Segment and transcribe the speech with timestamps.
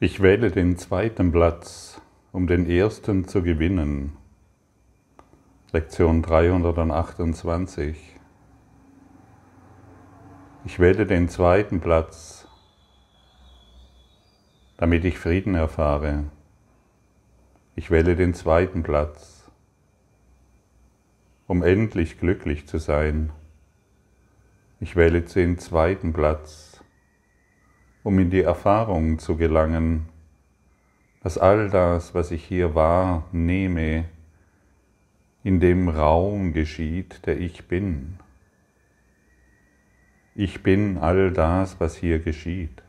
[0.00, 2.00] Ich wähle den zweiten Platz,
[2.30, 4.16] um den ersten zu gewinnen.
[5.72, 7.96] Lektion 328.
[10.64, 12.46] Ich wähle den zweiten Platz,
[14.76, 16.26] damit ich Frieden erfahre.
[17.74, 19.50] Ich wähle den zweiten Platz,
[21.48, 23.32] um endlich glücklich zu sein.
[24.78, 26.67] Ich wähle den zweiten Platz,
[28.08, 30.08] um in die Erfahrung zu gelangen,
[31.22, 34.06] dass all das, was ich hier wahrnehme,
[35.44, 38.18] in dem Raum geschieht, der ich bin.
[40.34, 42.82] Ich bin all das, was hier geschieht.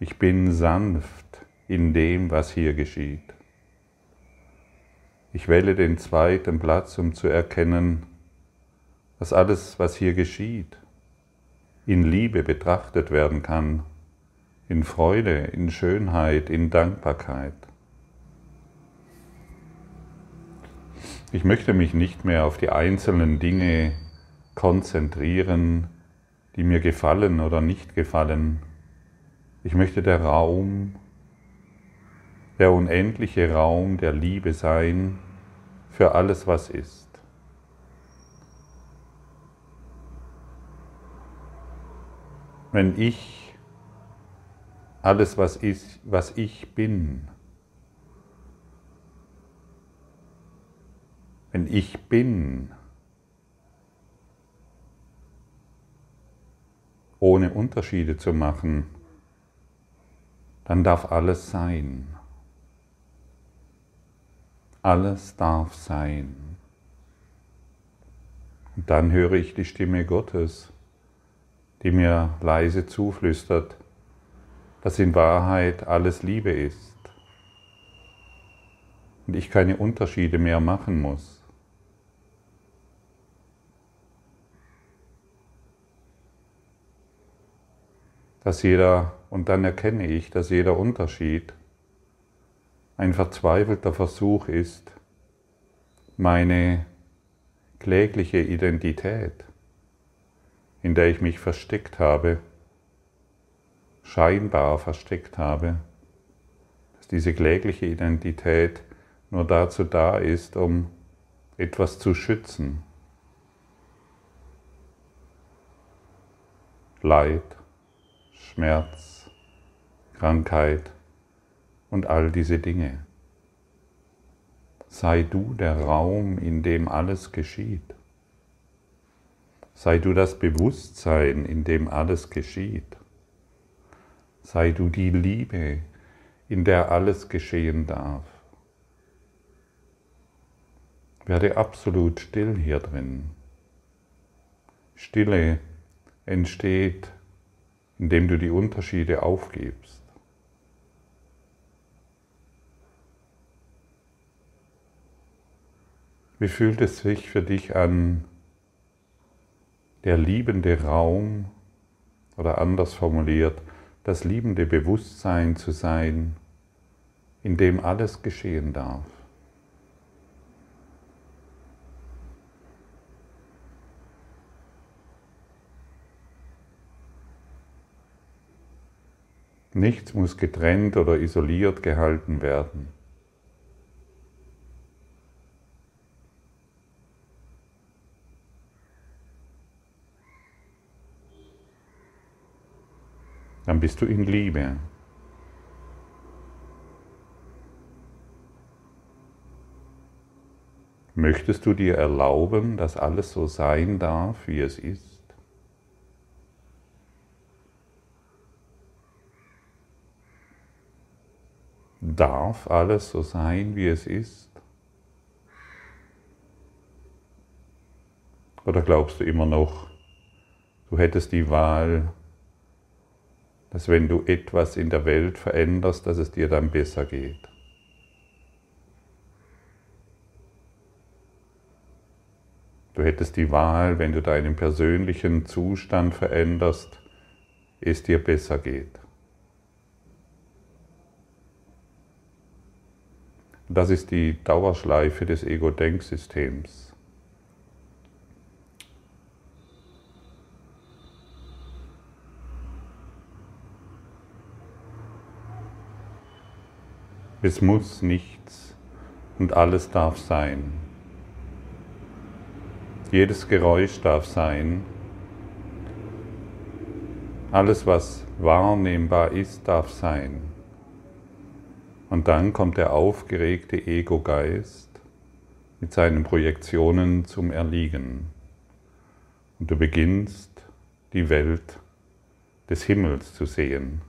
[0.00, 3.32] Ich bin sanft in dem, was hier geschieht.
[5.32, 8.06] Ich wähle den zweiten Platz, um zu erkennen,
[9.20, 10.76] dass alles, was hier geschieht,
[11.86, 13.84] in Liebe betrachtet werden kann,
[14.68, 17.54] in Freude, in Schönheit, in Dankbarkeit.
[21.30, 23.92] Ich möchte mich nicht mehr auf die einzelnen Dinge
[24.56, 25.86] konzentrieren,
[26.56, 28.60] die mir gefallen oder nicht gefallen.
[29.62, 30.96] Ich möchte der Raum,
[32.58, 35.18] der unendliche Raum der Liebe sein
[35.90, 37.05] für alles, was ist.
[42.76, 43.54] Wenn ich
[45.00, 47.26] alles, was, ist, was ich bin,
[51.52, 52.70] wenn ich bin,
[57.18, 58.84] ohne Unterschiede zu machen,
[60.64, 62.06] dann darf alles sein.
[64.82, 66.58] Alles darf sein.
[68.76, 70.74] Und dann höre ich die Stimme Gottes
[71.82, 73.76] die mir leise zuflüstert,
[74.82, 76.96] dass in Wahrheit alles Liebe ist
[79.26, 81.42] und ich keine Unterschiede mehr machen muss.
[88.44, 91.52] Dass jeder, und dann erkenne ich, dass jeder Unterschied
[92.96, 94.92] ein verzweifelter Versuch ist,
[96.16, 96.86] meine
[97.80, 99.44] klägliche Identität
[100.86, 102.38] in der ich mich versteckt habe,
[104.04, 105.80] scheinbar versteckt habe,
[106.96, 108.82] dass diese klägliche Identität
[109.30, 110.88] nur dazu da ist, um
[111.56, 112.84] etwas zu schützen.
[117.02, 117.56] Leid,
[118.34, 119.28] Schmerz,
[120.14, 120.92] Krankheit
[121.90, 123.04] und all diese Dinge.
[124.86, 127.95] Sei du der Raum, in dem alles geschieht.
[129.76, 132.96] Sei du das Bewusstsein, in dem alles geschieht.
[134.40, 135.80] Sei du die Liebe,
[136.48, 138.24] in der alles geschehen darf.
[141.26, 143.32] Werde absolut still hier drin.
[144.94, 145.60] Stille
[146.24, 147.12] entsteht,
[147.98, 150.00] indem du die Unterschiede aufgibst.
[156.38, 158.24] Wie fühlt es sich für dich an,
[160.06, 161.46] der liebende Raum
[162.36, 163.60] oder anders formuliert,
[164.04, 166.36] das liebende Bewusstsein zu sein,
[167.42, 169.04] in dem alles geschehen darf.
[179.74, 182.95] Nichts muss getrennt oder isoliert gehalten werden.
[193.86, 194.78] Bist du in Liebe.
[201.14, 205.22] Möchtest du dir erlauben, dass alles so sein darf, wie es ist?
[212.00, 214.50] Darf alles so sein, wie es ist?
[218.64, 219.88] Oder glaubst du immer noch,
[220.90, 222.12] du hättest die Wahl,
[223.70, 227.48] dass wenn du etwas in der Welt veränderst, dass es dir dann besser geht.
[232.94, 236.98] Du hättest die Wahl, wenn du deinen persönlichen Zustand veränderst,
[237.80, 238.98] es dir besser geht.
[243.68, 246.85] Das ist die Dauerschleife des Ego-Denksystems.
[257.46, 258.74] Es muss nichts
[259.38, 260.72] und alles darf sein.
[263.12, 264.84] Jedes Geräusch darf sein.
[267.52, 270.40] Alles, was wahrnehmbar ist, darf sein.
[272.10, 274.90] Und dann kommt der aufgeregte Ego-Geist
[275.78, 278.26] mit seinen Projektionen zum Erliegen.
[279.60, 280.50] Und du beginnst
[281.12, 281.78] die Welt
[282.68, 284.00] des Himmels zu sehen,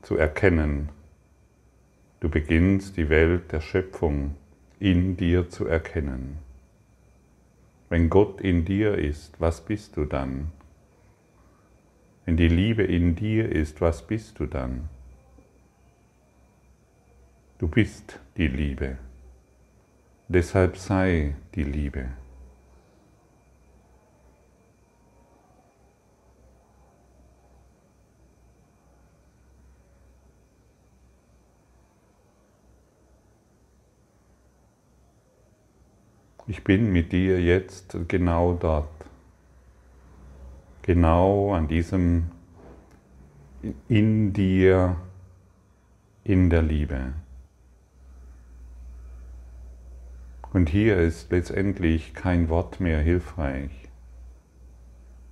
[0.00, 0.88] zu erkennen.
[2.24, 4.34] Du beginnst die Welt der Schöpfung
[4.80, 6.38] in dir zu erkennen.
[7.90, 10.50] Wenn Gott in dir ist, was bist du dann?
[12.24, 14.88] Wenn die Liebe in dir ist, was bist du dann?
[17.58, 18.96] Du bist die Liebe.
[20.26, 22.06] Deshalb sei die Liebe.
[36.46, 38.88] Ich bin mit dir jetzt genau dort,
[40.82, 42.30] genau an diesem
[43.88, 44.96] in dir,
[46.22, 47.14] in der Liebe.
[50.52, 53.70] Und hier ist letztendlich kein Wort mehr hilfreich.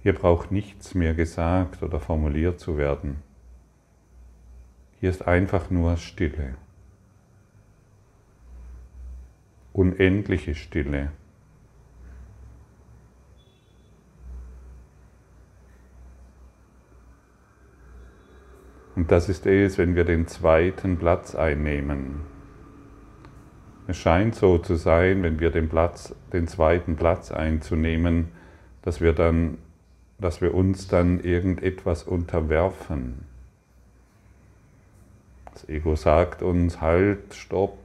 [0.03, 3.23] Hier braucht nichts mehr gesagt oder formuliert zu werden.
[4.99, 6.55] Hier ist einfach nur Stille.
[9.73, 11.11] Unendliche Stille.
[18.95, 22.21] Und das ist es, wenn wir den zweiten Platz einnehmen.
[23.89, 28.29] Es scheint so zu sein, wenn wir den, Platz, den zweiten Platz einzunehmen,
[28.83, 29.59] dass wir, dann,
[30.19, 33.25] dass wir uns dann irgendetwas unterwerfen.
[35.53, 37.81] Das Ego sagt uns, halt, stopp,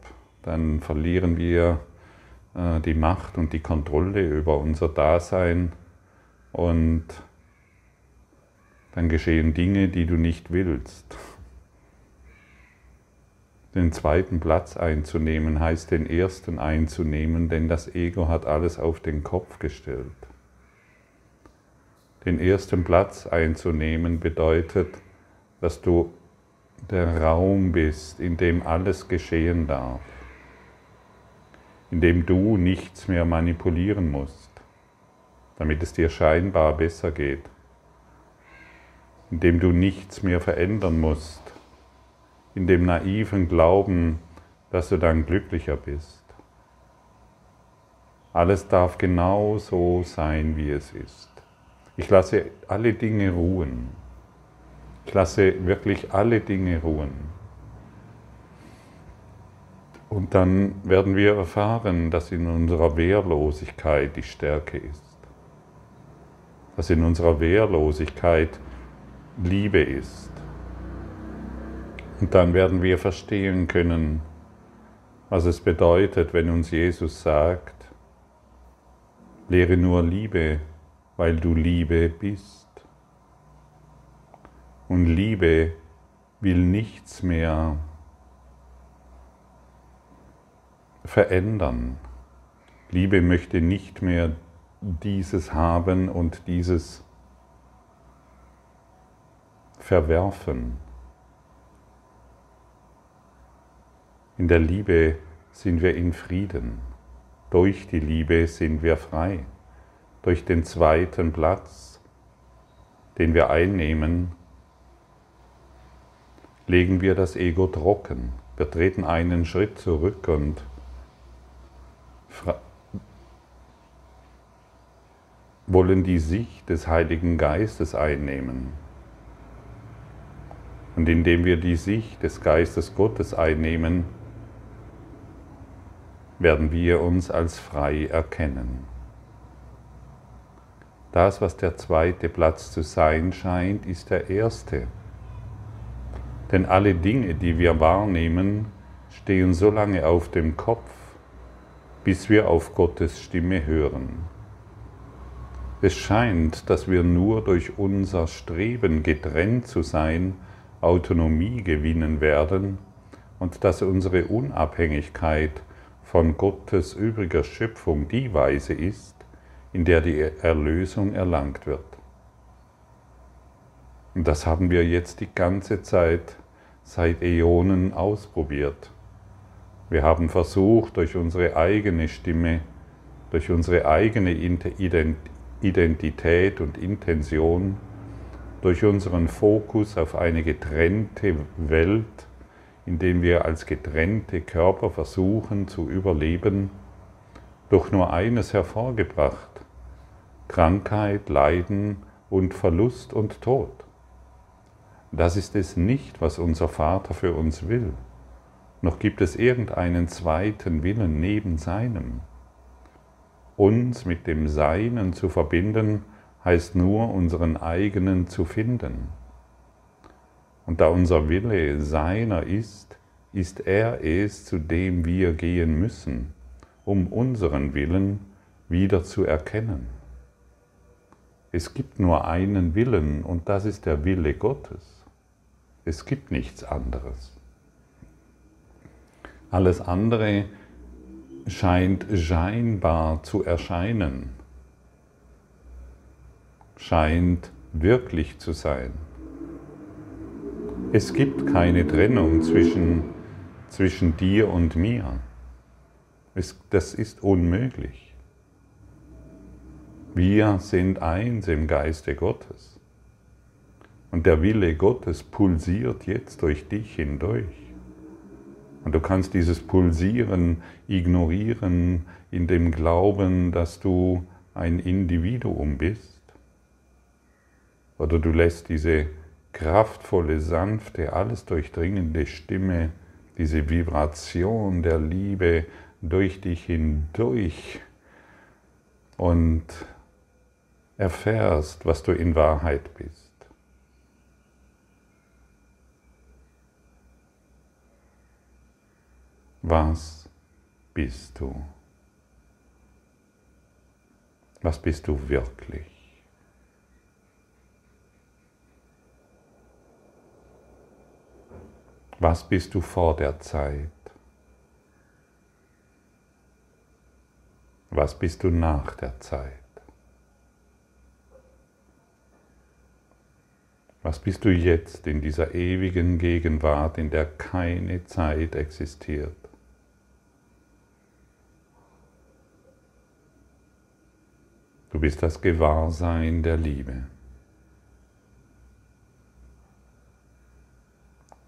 [0.47, 1.81] dann verlieren wir
[2.55, 5.73] äh, die Macht und die Kontrolle über unser Dasein
[6.53, 7.05] und
[8.93, 11.17] dann geschehen Dinge, die du nicht willst.
[13.75, 19.23] Den zweiten Platz einzunehmen heißt den ersten einzunehmen, denn das Ego hat alles auf den
[19.23, 20.05] Kopf gestellt.
[22.25, 24.95] Den ersten Platz einzunehmen bedeutet,
[25.61, 26.11] dass du
[26.89, 30.01] der Raum bist, in dem alles geschehen darf
[31.91, 34.51] in dem du nichts mehr manipulieren musst,
[35.57, 37.43] damit es dir scheinbar besser geht,
[39.31, 41.41] in dem du nichts mehr verändern musst,
[42.55, 44.19] in dem naiven Glauben,
[44.71, 46.23] dass du dann glücklicher bist.
[48.33, 51.29] Alles darf genau so sein, wie es ist.
[51.95, 53.89] Ich lasse alle Dinge ruhen.
[55.05, 57.36] Ich lasse wirklich alle Dinge ruhen.
[60.09, 65.03] Und dann werden wir erfahren, dass in unserer Wehrlosigkeit die Stärke ist.
[66.75, 68.59] Dass in unserer Wehrlosigkeit
[69.43, 70.31] Liebe ist.
[72.21, 74.21] Und dann werden wir verstehen können,
[75.29, 77.85] was es bedeutet, wenn uns Jesus sagt,
[79.49, 80.59] lehre nur Liebe,
[81.17, 82.67] weil du Liebe bist.
[84.87, 85.73] Und Liebe
[86.39, 87.77] will nichts mehr
[91.07, 91.97] verändern.
[92.91, 94.31] Liebe möchte nicht mehr
[94.81, 97.03] dieses haben und dieses
[99.79, 100.77] verwerfen.
[104.37, 105.17] In der Liebe
[105.51, 106.79] sind wir in Frieden.
[107.49, 109.45] Durch die Liebe sind wir frei.
[110.21, 112.01] Durch den zweiten Platz,
[113.17, 114.33] den wir einnehmen,
[116.67, 118.33] legen wir das Ego trocken.
[118.57, 120.63] Wir treten einen Schritt zurück und
[125.67, 128.69] wollen die Sicht des Heiligen Geistes einnehmen.
[130.95, 134.05] Und indem wir die Sicht des Geistes Gottes einnehmen,
[136.39, 138.85] werden wir uns als frei erkennen.
[141.11, 144.87] Das, was der zweite Platz zu sein scheint, ist der erste.
[146.51, 148.67] Denn alle Dinge, die wir wahrnehmen,
[149.09, 150.89] stehen so lange auf dem Kopf,
[152.07, 154.19] bis wir auf Gottes Stimme hören.
[155.81, 160.35] Es scheint, dass wir nur durch unser Streben getrennt zu sein,
[160.79, 162.77] Autonomie gewinnen werden
[163.39, 165.61] und dass unsere Unabhängigkeit
[166.01, 169.17] von Gottes übriger Schöpfung die Weise ist,
[169.73, 171.97] in der die Erlösung erlangt wird.
[174.15, 176.37] Und das haben wir jetzt die ganze Zeit
[176.83, 178.91] seit Äonen ausprobiert.
[179.89, 182.59] Wir haben versucht, durch unsere eigene Stimme,
[183.31, 184.31] durch unsere eigene
[185.61, 187.77] Identität und Intention,
[188.61, 192.27] durch unseren Fokus auf eine getrennte Welt,
[192.85, 196.69] in dem wir als getrennte Körper versuchen zu überleben,
[197.69, 199.61] doch nur eines hervorgebracht,
[200.47, 201.97] Krankheit, Leiden
[202.29, 203.71] und Verlust und Tod.
[205.13, 207.93] Das ist es nicht, was unser Vater für uns will.
[208.81, 212.21] Noch gibt es irgendeinen zweiten Willen neben seinem.
[213.55, 216.03] Uns mit dem Seinen zu verbinden,
[216.45, 219.09] heißt nur unseren eigenen zu finden.
[220.65, 222.97] Und da unser Wille seiner ist,
[223.33, 226.33] ist er es, zu dem wir gehen müssen,
[226.85, 228.19] um unseren Willen
[228.69, 229.87] wieder zu erkennen.
[231.51, 235.05] Es gibt nur einen Willen und das ist der Wille Gottes.
[235.85, 237.36] Es gibt nichts anderes.
[239.49, 240.45] Alles andere
[241.47, 244.31] scheint scheinbar zu erscheinen,
[246.75, 248.91] scheint wirklich zu sein.
[250.91, 253.03] Es gibt keine Trennung zwischen,
[253.69, 255.19] zwischen dir und mir.
[256.35, 258.13] Es, das ist unmöglich.
[260.13, 262.79] Wir sind eins im Geiste Gottes.
[264.11, 267.66] Und der Wille Gottes pulsiert jetzt durch dich hindurch.
[268.83, 276.21] Und du kannst dieses Pulsieren ignorieren in dem Glauben, dass du ein Individuum bist.
[277.97, 279.07] Oder du lässt diese
[279.53, 282.91] kraftvolle, sanfte, alles durchdringende Stimme,
[283.37, 285.65] diese Vibration der Liebe
[286.01, 287.79] durch dich hindurch
[289.17, 289.65] und
[290.97, 293.26] erfährst, was du in Wahrheit bist.
[299.69, 300.29] Was
[300.93, 301.53] bist du?
[304.61, 306.23] Was bist du wirklich?
[312.17, 313.89] Was bist du vor der Zeit?
[317.89, 319.51] Was bist du nach der Zeit?
[324.01, 329.46] Was bist du jetzt in dieser ewigen Gegenwart, in der keine Zeit existiert?
[334.97, 337.03] Du bist das Gewahrsein der Liebe.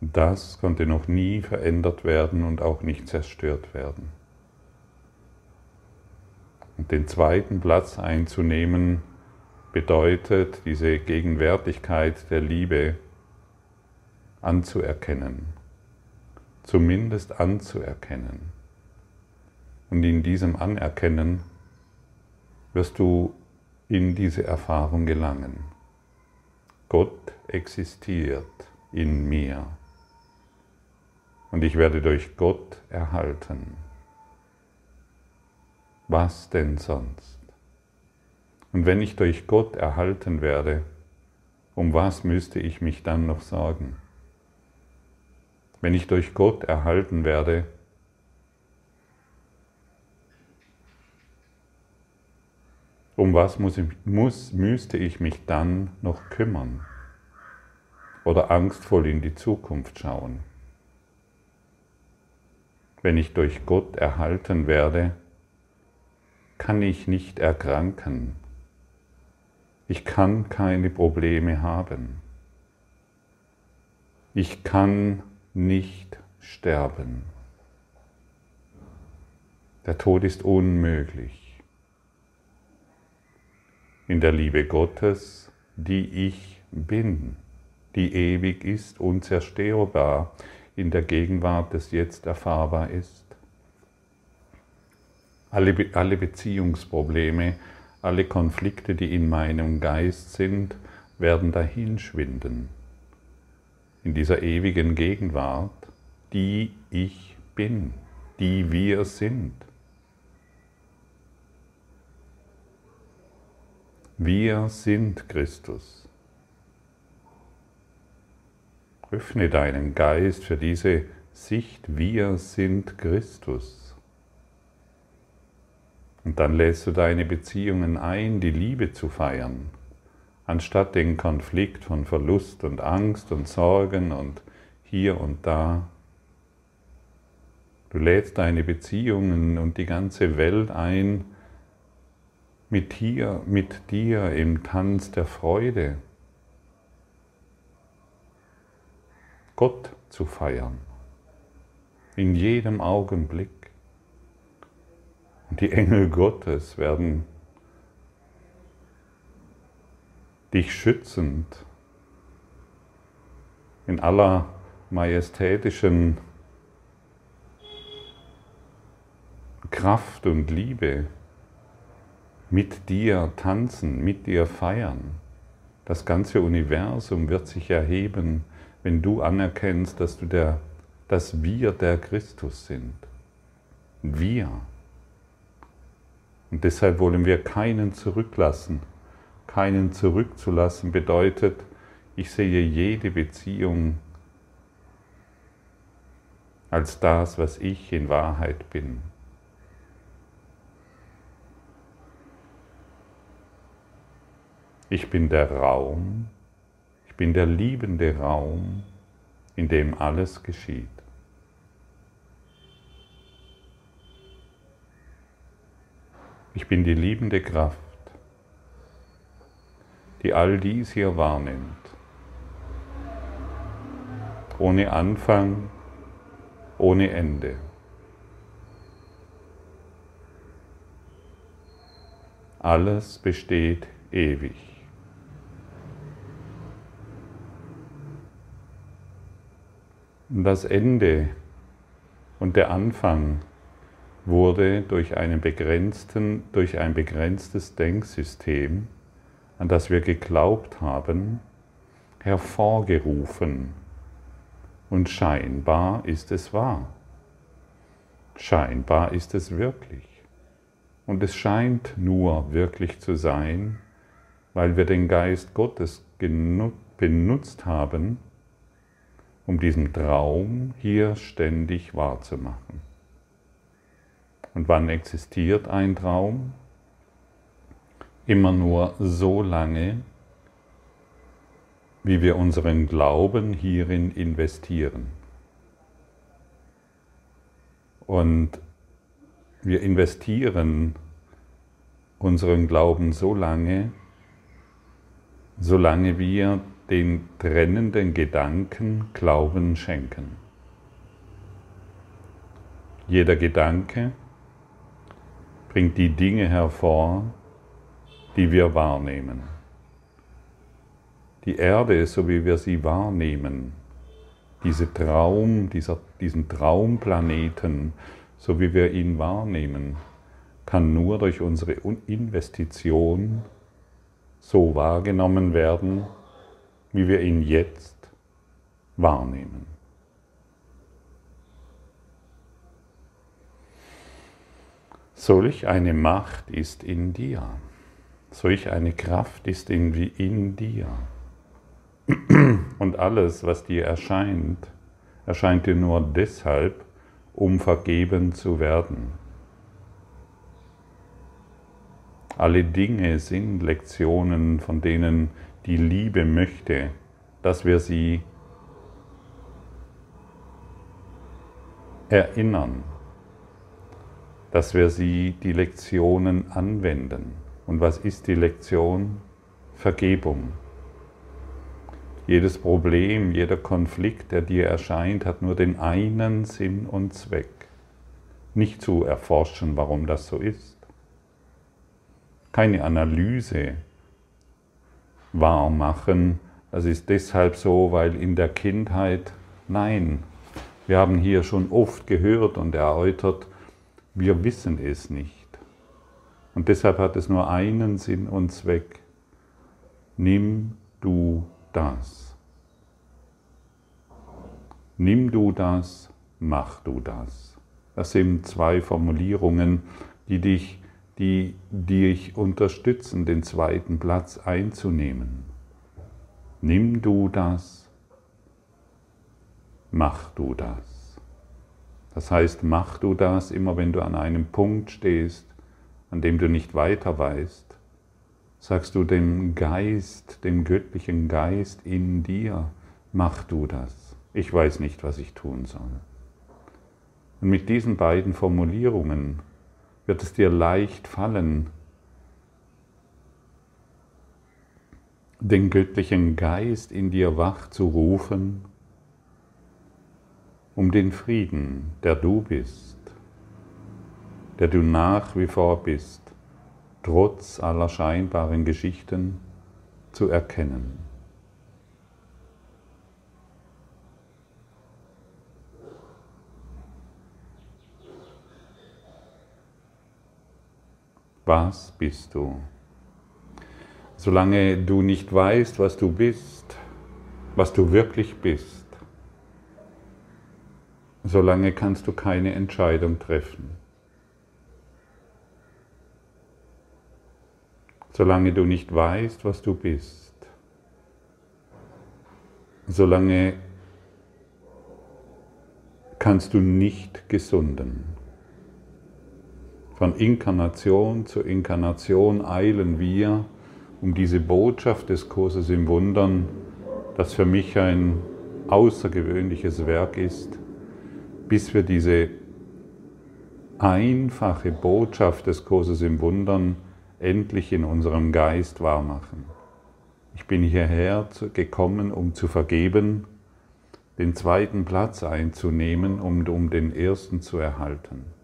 [0.02, 4.10] Das konnte noch nie verändert werden und auch nicht zerstört werden.
[6.78, 9.02] Und den zweiten Platz einzunehmen
[9.74, 12.98] bedeutet, diese Gegenwärtigkeit der Liebe
[14.42, 15.48] anzuerkennen,
[16.62, 18.52] zumindest anzuerkennen.
[19.90, 21.40] Und in diesem Anerkennen
[22.74, 23.34] wirst du
[23.90, 25.64] in diese Erfahrung gelangen.
[26.90, 28.46] Gott existiert
[28.92, 29.66] in mir
[31.50, 33.78] und ich werde durch Gott erhalten.
[36.08, 37.40] Was denn sonst?
[38.72, 40.84] Und wenn ich durch Gott erhalten werde,
[41.74, 43.98] um was müsste ich mich dann noch sorgen?
[45.82, 47.66] Wenn ich durch Gott erhalten werde,
[53.20, 56.86] Um was muss ich, muss, müsste ich mich dann noch kümmern?
[58.24, 60.40] Oder angstvoll in die Zukunft schauen?
[63.02, 65.18] Wenn ich durch Gott erhalten werde,
[66.58, 68.38] kann ich nicht erkranken.
[69.90, 72.22] Ich kann keine Probleme haben.
[74.34, 75.24] Ich kann
[75.54, 77.24] nicht sterben.
[79.86, 81.49] Der Tod ist unmöglich
[84.10, 87.36] in der Liebe Gottes, die ich bin,
[87.96, 90.36] die ewig ist, unzerstörbar,
[90.76, 93.24] in der Gegenwart des Jetzt erfahrbar ist.
[95.52, 97.54] Alle, Be alle Beziehungsprobleme,
[98.02, 100.76] alle Konflikte, die in meinem Geist sind,
[101.20, 102.70] werden dahinschwinden.
[104.04, 105.88] In dieser ewigen Gegenwart,
[106.34, 107.94] die ich bin,
[108.40, 109.54] die wir sind.
[114.22, 116.06] Wir sind Christus.
[119.12, 123.96] Öffne deinen Geist für diese Sicht, wir sind Christus.
[126.26, 129.70] Und dann lässt du deine Beziehungen ein, die Liebe zu feiern,
[130.46, 134.42] anstatt den Konflikt von Verlust und Angst und Sorgen und
[134.84, 135.88] hier und da.
[137.92, 141.24] Du lädst deine Beziehungen und die ganze Welt ein,
[142.70, 145.98] mit dir, mit dir im Tanz der Freude.
[149.56, 150.78] Gott zu feiern.
[152.16, 153.50] In jedem Augenblick.
[155.50, 157.26] Und die Engel Gottes werden
[160.54, 161.66] dich schützend
[163.88, 164.48] in aller
[164.92, 166.18] majestätischen
[169.72, 171.08] Kraft und Liebe
[172.50, 175.00] mit dir tanzen, mit dir feiern.
[175.86, 178.44] Das ganze Universum wird sich erheben,
[178.84, 180.60] wenn du anerkennst, dass, du der,
[181.08, 182.94] dass wir der Christus sind.
[184.02, 184.50] Wir.
[186.52, 188.82] Und deshalb wollen wir keinen zurücklassen.
[189.48, 191.60] Keinen zurückzulassen bedeutet,
[192.16, 193.98] ich sehe jede Beziehung
[196.70, 199.02] als das, was ich in Wahrheit bin.
[204.92, 206.30] Ich bin der Raum,
[207.08, 208.82] ich bin der liebende Raum,
[209.56, 210.88] in dem alles geschieht.
[216.56, 217.78] Ich bin die liebende Kraft,
[220.24, 221.78] die all dies hier wahrnimmt,
[224.58, 225.70] ohne Anfang,
[226.80, 227.58] ohne Ende.
[232.58, 234.69] Alles besteht ewig.
[240.32, 241.30] Das Ende
[242.40, 243.40] und der Anfang
[244.26, 248.88] wurde durch, durch ein begrenztes Denksystem,
[249.58, 251.40] an das wir geglaubt haben,
[252.20, 253.74] hervorgerufen.
[254.92, 256.94] Und scheinbar ist es wahr.
[258.36, 260.06] Scheinbar ist es wirklich.
[261.08, 263.80] Und es scheint nur wirklich zu sein,
[264.54, 268.20] weil wir den Geist Gottes benutzt haben,
[269.50, 272.82] um diesen Traum hier ständig wahrzumachen.
[274.54, 276.54] Und wann existiert ein Traum?
[278.28, 280.02] Immer nur so lange,
[282.04, 285.08] wie wir unseren Glauben hierin investieren.
[288.06, 288.52] Und
[289.64, 290.94] wir investieren
[292.20, 293.92] unseren Glauben so lange,
[295.60, 300.38] solange wir den trennenden Gedanken Glauben schenken.
[303.08, 304.12] Jeder Gedanke
[305.70, 307.24] bringt die Dinge hervor,
[308.36, 309.44] die wir wahrnehmen.
[311.46, 313.74] Die Erde, so wie wir sie wahrnehmen,
[314.64, 317.94] diese Traum, dieser, diesen Traumplaneten,
[318.38, 319.96] so wie wir ihn wahrnehmen,
[320.66, 321.74] kann nur durch unsere
[322.08, 323.42] Investition
[324.40, 326.04] so wahrgenommen werden,
[326.92, 328.10] wie wir ihn jetzt
[328.98, 329.68] wahrnehmen.
[335.14, 337.44] Solch eine Macht ist in dir.
[338.32, 340.88] Solch eine Kraft ist in, in dir.
[342.80, 344.72] Und alles, was dir erscheint,
[345.26, 346.86] erscheint dir nur deshalb,
[347.34, 349.12] um vergeben zu werden.
[352.38, 355.30] Alle Dinge sind Lektionen, von denen
[355.66, 356.92] die Liebe möchte,
[357.42, 358.22] dass wir sie
[362.10, 362.84] erinnern,
[364.52, 367.34] dass wir sie die Lektionen anwenden.
[367.68, 369.22] Und was ist die Lektion?
[369.76, 370.52] Vergebung.
[372.28, 377.68] Jedes Problem, jeder Konflikt, der dir erscheint, hat nur den einen Sinn und Zweck.
[378.54, 380.78] Nicht zu erforschen, warum das so ist.
[382.52, 383.76] Keine Analyse
[385.34, 386.40] wahr machen.
[386.72, 389.34] Das ist deshalb so, weil in der Kindheit,
[389.68, 390.24] nein,
[390.88, 393.48] wir haben hier schon oft gehört und erläutert,
[394.16, 395.48] wir wissen es nicht.
[396.56, 399.00] Und deshalb hat es nur einen Sinn und Zweck.
[400.18, 402.36] Nimm du das.
[404.98, 407.56] Nimm du das, mach du das.
[407.96, 409.84] Das sind zwei Formulierungen,
[410.28, 410.79] die dich
[411.20, 415.44] die dich unterstützen, den zweiten Platz einzunehmen.
[416.62, 417.90] Nimm du das,
[419.92, 421.20] mach du das.
[422.14, 425.46] Das heißt, mach du das immer, wenn du an einem Punkt stehst,
[426.10, 427.78] an dem du nicht weiter weißt,
[428.60, 432.72] sagst du dem Geist, dem göttlichen Geist in dir,
[433.12, 434.16] mach du das.
[434.34, 436.00] ich weiß nicht, was ich tun soll.
[437.42, 439.40] Und mit diesen beiden Formulierungen
[440.10, 441.68] wird es dir leicht fallen,
[445.40, 448.66] den göttlichen Geist in dir wach zu rufen,
[450.74, 452.98] um den Frieden, der du bist,
[454.58, 456.24] der du nach wie vor bist,
[457.04, 459.40] trotz aller scheinbaren Geschichten
[460.12, 461.09] zu erkennen.
[471.50, 472.62] Was bist du?
[474.18, 476.78] Solange du nicht weißt, was du bist,
[477.56, 478.86] was du wirklich bist,
[481.24, 483.72] solange kannst du keine Entscheidung treffen.
[488.12, 490.36] Solange du nicht weißt, was du bist,
[492.86, 493.56] solange
[496.20, 498.19] kannst du nicht gesunden.
[500.00, 503.44] Von Inkarnation zu Inkarnation eilen wir,
[504.00, 506.48] um diese Botschaft des Kurses im Wundern,
[507.18, 508.14] das für mich ein
[508.70, 510.58] außergewöhnliches Werk ist,
[511.50, 512.30] bis wir diese
[513.78, 516.78] einfache Botschaft des Kurses im Wundern
[517.20, 519.44] endlich in unserem Geist wahrmachen.
[520.34, 523.26] Ich bin hierher gekommen, um zu vergeben,
[524.18, 528.39] den zweiten Platz einzunehmen und um den ersten zu erhalten.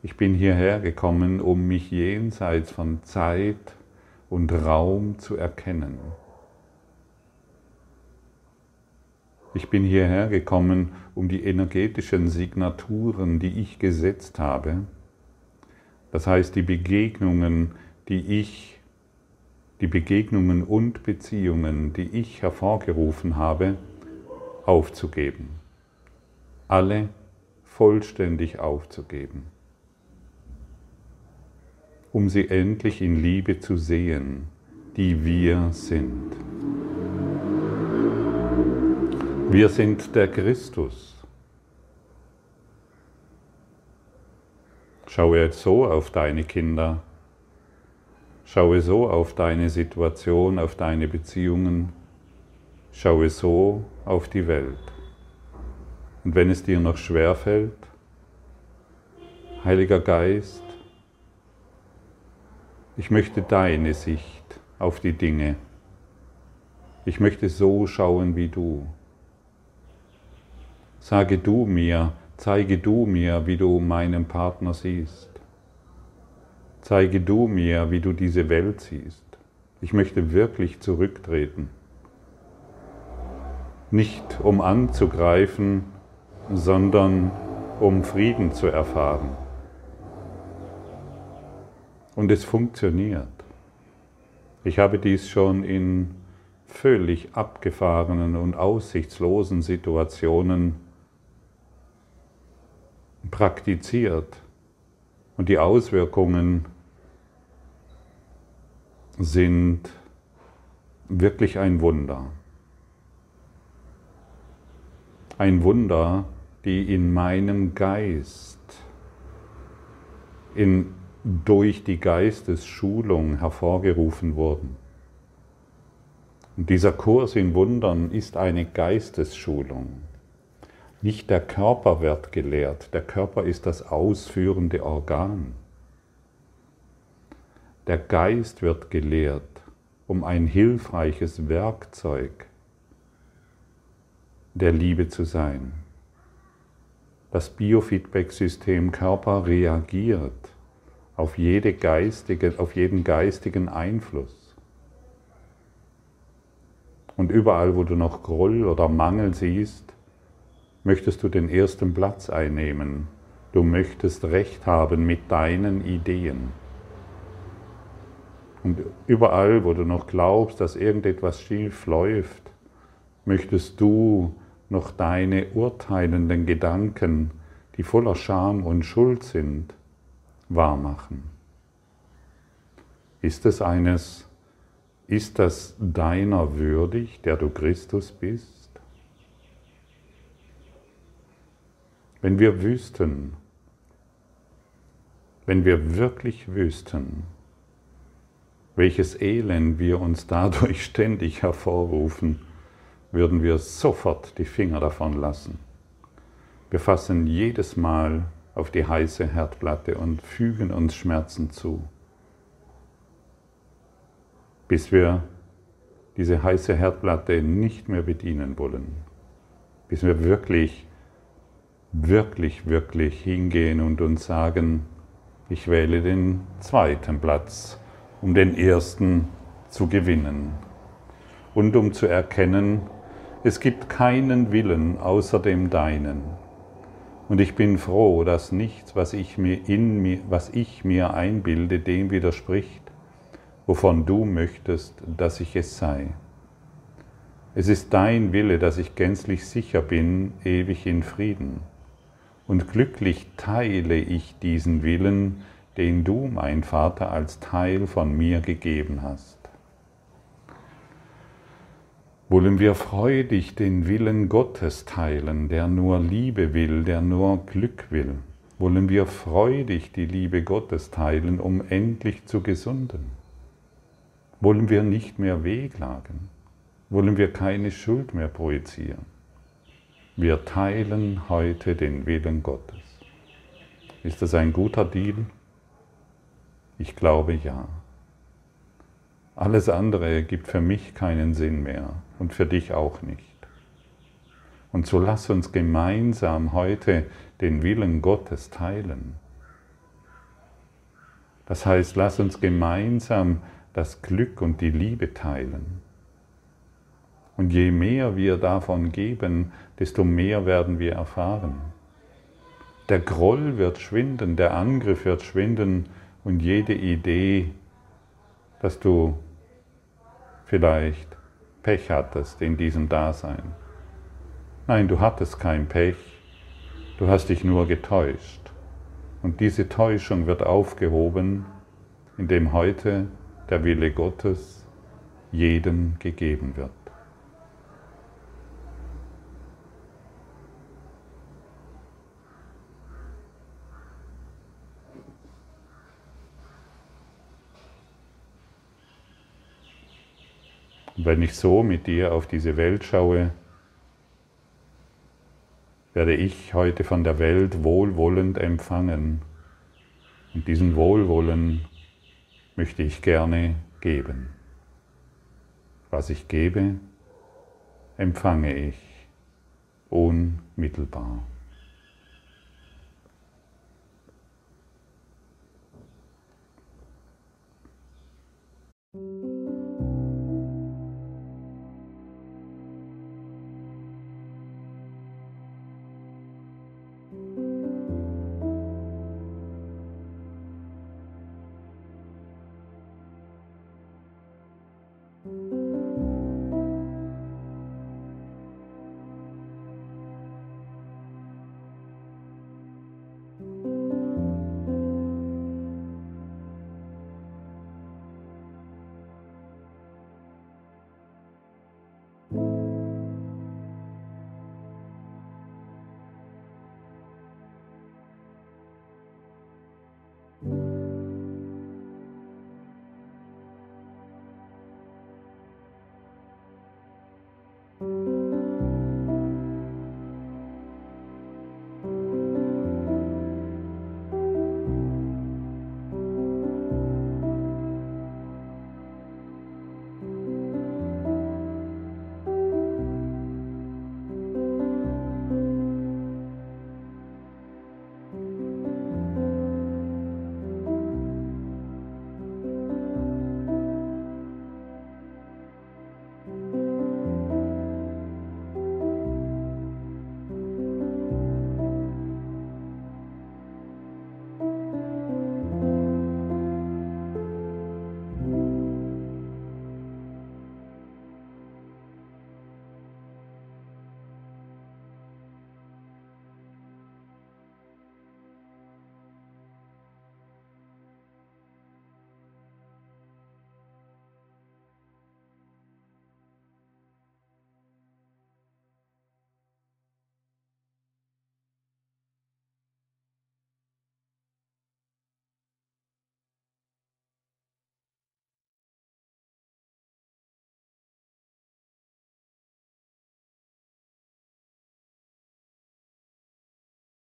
[0.00, 3.74] Ich bin hierher gekommen, um mich jenseits von Zeit
[4.30, 5.98] und Raum zu erkennen.
[9.54, 14.84] Ich bin hierher gekommen, um die energetischen Signaturen, die ich gesetzt habe,
[16.12, 17.72] das heißt die Begegnungen,
[18.08, 18.78] die ich,
[19.80, 23.76] die Begegnungen und Beziehungen, die ich hervorgerufen habe,
[24.64, 25.48] aufzugeben.
[26.68, 27.08] Alle
[27.64, 29.57] vollständig aufzugeben
[32.12, 34.48] um sie endlich in Liebe zu sehen,
[34.96, 36.32] die wir sind.
[39.50, 41.16] Wir sind der Christus.
[45.06, 47.02] Schaue jetzt so auf deine Kinder.
[48.44, 51.92] Schaue so auf deine Situation, auf deine Beziehungen.
[52.92, 54.78] Schaue so auf die Welt.
[56.24, 57.72] Und wenn es dir noch schwer fällt,
[59.64, 60.62] Heiliger Geist,
[62.98, 65.54] ich möchte deine Sicht auf die Dinge.
[67.04, 68.86] Ich möchte so schauen wie du.
[70.98, 75.30] Sage du mir, zeige du mir, wie du meinen Partner siehst.
[76.80, 79.24] Zeige du mir, wie du diese Welt siehst.
[79.80, 81.70] Ich möchte wirklich zurücktreten.
[83.92, 85.84] Nicht um anzugreifen,
[86.52, 87.30] sondern
[87.78, 89.47] um Frieden zu erfahren.
[92.18, 93.28] Und es funktioniert.
[94.64, 96.16] Ich habe dies schon in
[96.66, 100.74] völlig abgefahrenen und aussichtslosen Situationen
[103.30, 104.36] praktiziert.
[105.36, 106.64] Und die Auswirkungen
[109.20, 109.88] sind
[111.08, 112.32] wirklich ein Wunder.
[115.38, 116.24] Ein Wunder,
[116.64, 118.58] die in meinem Geist,
[120.56, 120.97] in
[121.44, 124.76] durch die Geistesschulung hervorgerufen wurden.
[126.56, 130.00] Und dieser Kurs in Wundern ist eine Geistesschulung.
[131.02, 135.52] Nicht der Körper wird gelehrt, der Körper ist das ausführende Organ.
[137.86, 139.62] Der Geist wird gelehrt,
[140.06, 142.46] um ein hilfreiches Werkzeug
[144.54, 145.72] der Liebe zu sein.
[147.30, 150.54] Das Biofeedback-System Körper reagiert
[151.18, 154.54] auf, jede geistige, auf jeden geistigen Einfluss.
[157.16, 159.92] Und überall, wo du noch Groll oder Mangel siehst,
[160.84, 163.08] möchtest du den ersten Platz einnehmen.
[163.50, 166.52] Du möchtest Recht haben mit deinen Ideen.
[168.62, 168.78] Und
[169.08, 172.52] überall, wo du noch glaubst, dass irgendetwas schief läuft,
[173.24, 174.36] möchtest du
[174.68, 177.32] noch deine urteilenden Gedanken,
[177.76, 179.74] die voller Scham und Schuld sind,
[180.48, 181.24] wahrmachen.
[183.20, 184.28] Ist es eines,
[185.06, 188.70] ist das deiner würdig, der du Christus bist?
[192.20, 193.34] Wenn wir wüssten,
[195.46, 197.24] wenn wir wirklich wüssten,
[198.76, 202.40] welches Elend wir uns dadurch ständig hervorrufen,
[203.10, 205.58] würden wir sofort die Finger davon lassen.
[206.70, 208.26] Wir fassen jedes Mal
[208.58, 211.84] auf die heiße Herdplatte und fügen uns Schmerzen zu,
[214.66, 215.22] bis wir
[216.16, 218.96] diese heiße Herdplatte nicht mehr bedienen wollen,
[219.86, 220.86] bis wir wirklich,
[221.92, 224.86] wirklich, wirklich hingehen und uns sagen,
[225.48, 227.78] ich wähle den zweiten Platz,
[228.20, 229.28] um den ersten
[229.68, 230.52] zu gewinnen.
[231.54, 232.82] Und um zu erkennen,
[233.44, 236.47] es gibt keinen Willen außer dem deinen.
[237.28, 241.78] Und ich bin froh, dass nichts, was ich mir in mir, was ich mir einbilde,
[241.78, 242.82] dem widerspricht,
[243.66, 246.08] wovon du möchtest, dass ich es sei.
[247.54, 251.60] Es ist dein Wille, dass ich gänzlich sicher bin, ewig in Frieden.
[252.46, 255.42] Und glücklich teile ich diesen Willen,
[255.76, 259.37] den du, mein Vater, als Teil von mir gegeben hast
[262.30, 268.16] wollen wir freudig den Willen Gottes teilen, der nur Liebe will, der nur Glück will.
[268.58, 273.06] Wollen wir freudig die Liebe Gottes teilen, um endlich zu gesunden.
[274.40, 276.28] Wollen wir nicht mehr wehklagen.
[276.90, 279.06] Wollen wir keine Schuld mehr projizieren.
[280.16, 282.76] Wir teilen heute den Willen Gottes.
[284.02, 285.26] Ist das ein guter Deal?
[286.78, 287.68] Ich glaube ja.
[289.34, 293.24] Alles andere gibt für mich keinen Sinn mehr und für dich auch nicht.
[294.72, 297.06] Und so lass uns gemeinsam heute
[297.40, 299.14] den Willen Gottes teilen.
[301.46, 303.38] Das heißt, lass uns gemeinsam
[303.72, 305.80] das Glück und die Liebe teilen.
[307.36, 311.54] Und je mehr wir davon geben, desto mehr werden wir erfahren.
[312.88, 315.86] Der Groll wird schwinden, der Angriff wird schwinden
[316.24, 317.52] und jede Idee,
[318.60, 319.18] dass du
[320.46, 321.17] vielleicht
[321.62, 323.54] Pech hattest in diesem Dasein.
[324.66, 325.96] Nein, du hattest kein Pech,
[326.98, 328.50] du hast dich nur getäuscht.
[329.22, 331.46] Und diese Täuschung wird aufgehoben,
[332.16, 333.06] indem heute
[333.50, 334.66] der Wille Gottes
[335.32, 336.70] jedem gegeben wird.
[351.08, 353.30] Wenn ich so mit dir auf diese Welt schaue,
[355.94, 359.22] werde ich heute von der Welt wohlwollend empfangen.
[360.34, 361.64] Und diesen Wohlwollen
[362.56, 364.28] möchte ich gerne geben.
[365.88, 366.74] Was ich gebe,
[367.96, 368.76] empfange ich
[369.88, 371.22] unmittelbar.